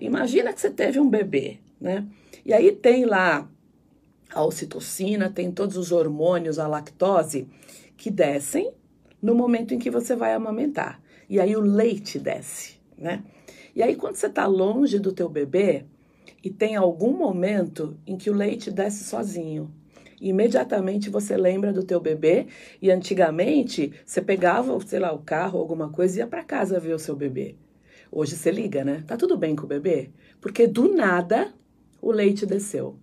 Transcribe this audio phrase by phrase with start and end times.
[0.00, 2.06] Imagina que você teve um bebê, né?
[2.44, 3.50] E aí tem lá
[4.32, 7.46] a ocitocina, tem todos os hormônios, a lactose,
[7.96, 8.72] que descem
[9.20, 11.02] no momento em que você vai amamentar.
[11.28, 13.22] E aí o leite desce, né?
[13.74, 15.84] E aí quando você está longe do teu bebê
[16.42, 19.70] e tem algum momento em que o leite desce sozinho,
[20.18, 22.46] imediatamente você lembra do teu bebê
[22.80, 26.94] e antigamente você pegava, sei lá, o carro, alguma coisa e ia para casa ver
[26.94, 27.56] o seu bebê.
[28.12, 29.04] Hoje você liga, né?
[29.06, 30.10] Tá tudo bem com o bebê?
[30.40, 31.54] Porque do nada
[32.02, 32.96] o leite desceu.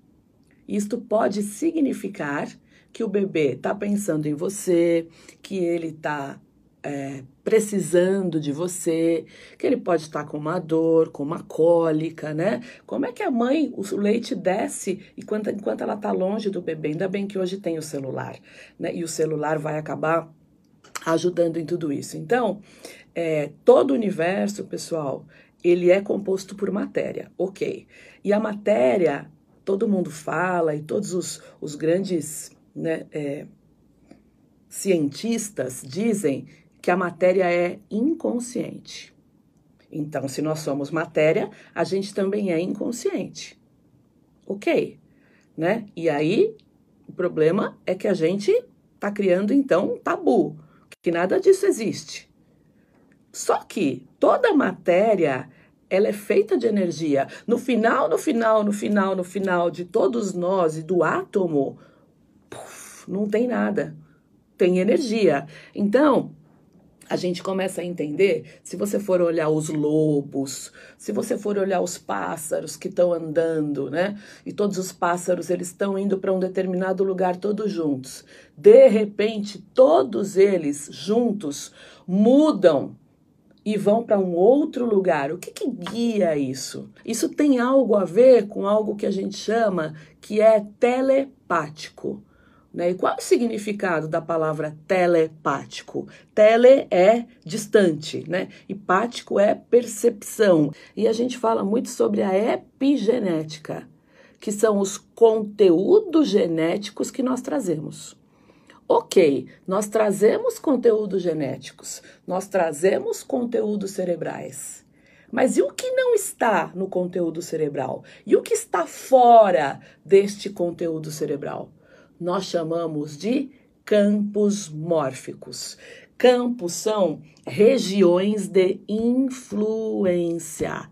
[0.68, 2.50] Isto pode significar
[2.92, 5.08] que o bebê está pensando em você,
[5.42, 6.40] que ele está
[6.84, 9.26] é, precisando de você,
[9.58, 12.62] que ele pode estar com uma dor, com uma cólica, né?
[12.86, 16.90] Como é que a mãe, o leite desce enquanto, enquanto ela está longe do bebê?
[16.90, 18.38] Ainda bem que hoje tem o celular,
[18.78, 18.94] né?
[18.94, 20.30] E o celular vai acabar
[21.06, 22.18] ajudando em tudo isso.
[22.18, 22.62] Então,
[23.14, 25.26] é, todo o universo, pessoal,
[25.64, 27.88] ele é composto por matéria, ok.
[28.24, 29.30] E a matéria,
[29.66, 33.48] todo mundo fala, e todos os, os grandes né, é,
[34.70, 36.48] cientistas dizem
[36.82, 39.14] que a matéria é inconsciente.
[39.92, 43.60] Então, se nós somos matéria, a gente também é inconsciente.
[44.46, 45.00] Ok,
[45.58, 45.86] né?
[45.96, 46.56] E aí,
[47.08, 48.52] o problema é que a gente
[48.96, 50.58] está criando, então, um tabu,
[51.08, 52.30] que nada disso existe.
[53.32, 55.50] Só que toda matéria,
[55.90, 57.30] ela é feita de energia.
[57.48, 61.80] No final, no final, no final, no final de todos nós e do átomo,
[62.50, 63.96] puff, não tem nada.
[64.58, 65.48] Tem energia.
[65.74, 66.36] Então,
[67.10, 71.82] a gente começa a entender, se você for olhar os lobos, se você for olhar
[71.82, 74.20] os pássaros que estão andando, né?
[74.46, 78.26] E todos os pássaros eles estão indo para um determinado lugar todos juntos.
[78.58, 81.72] De repente, todos eles juntos
[82.06, 82.96] mudam
[83.64, 85.32] e vão para um outro lugar.
[85.32, 86.90] O que, que guia isso?
[87.06, 92.24] Isso tem algo a ver com algo que a gente chama que é telepático.
[92.78, 92.92] Né?
[92.92, 96.08] E qual é o significado da palavra telepático?
[96.36, 98.50] Tele é distante, né?
[98.70, 100.72] E pático é percepção.
[100.96, 103.90] E a gente fala muito sobre a epigenética,
[104.40, 108.16] que são os conteúdos genéticos que nós trazemos.
[108.88, 114.86] Ok, nós trazemos conteúdos genéticos, nós trazemos conteúdos cerebrais.
[115.32, 118.04] Mas e o que não está no conteúdo cerebral?
[118.24, 121.72] E o que está fora deste conteúdo cerebral?
[122.20, 123.50] Nós chamamos de
[123.86, 125.78] campos mórficos.
[126.18, 130.90] Campos são regiões de influência.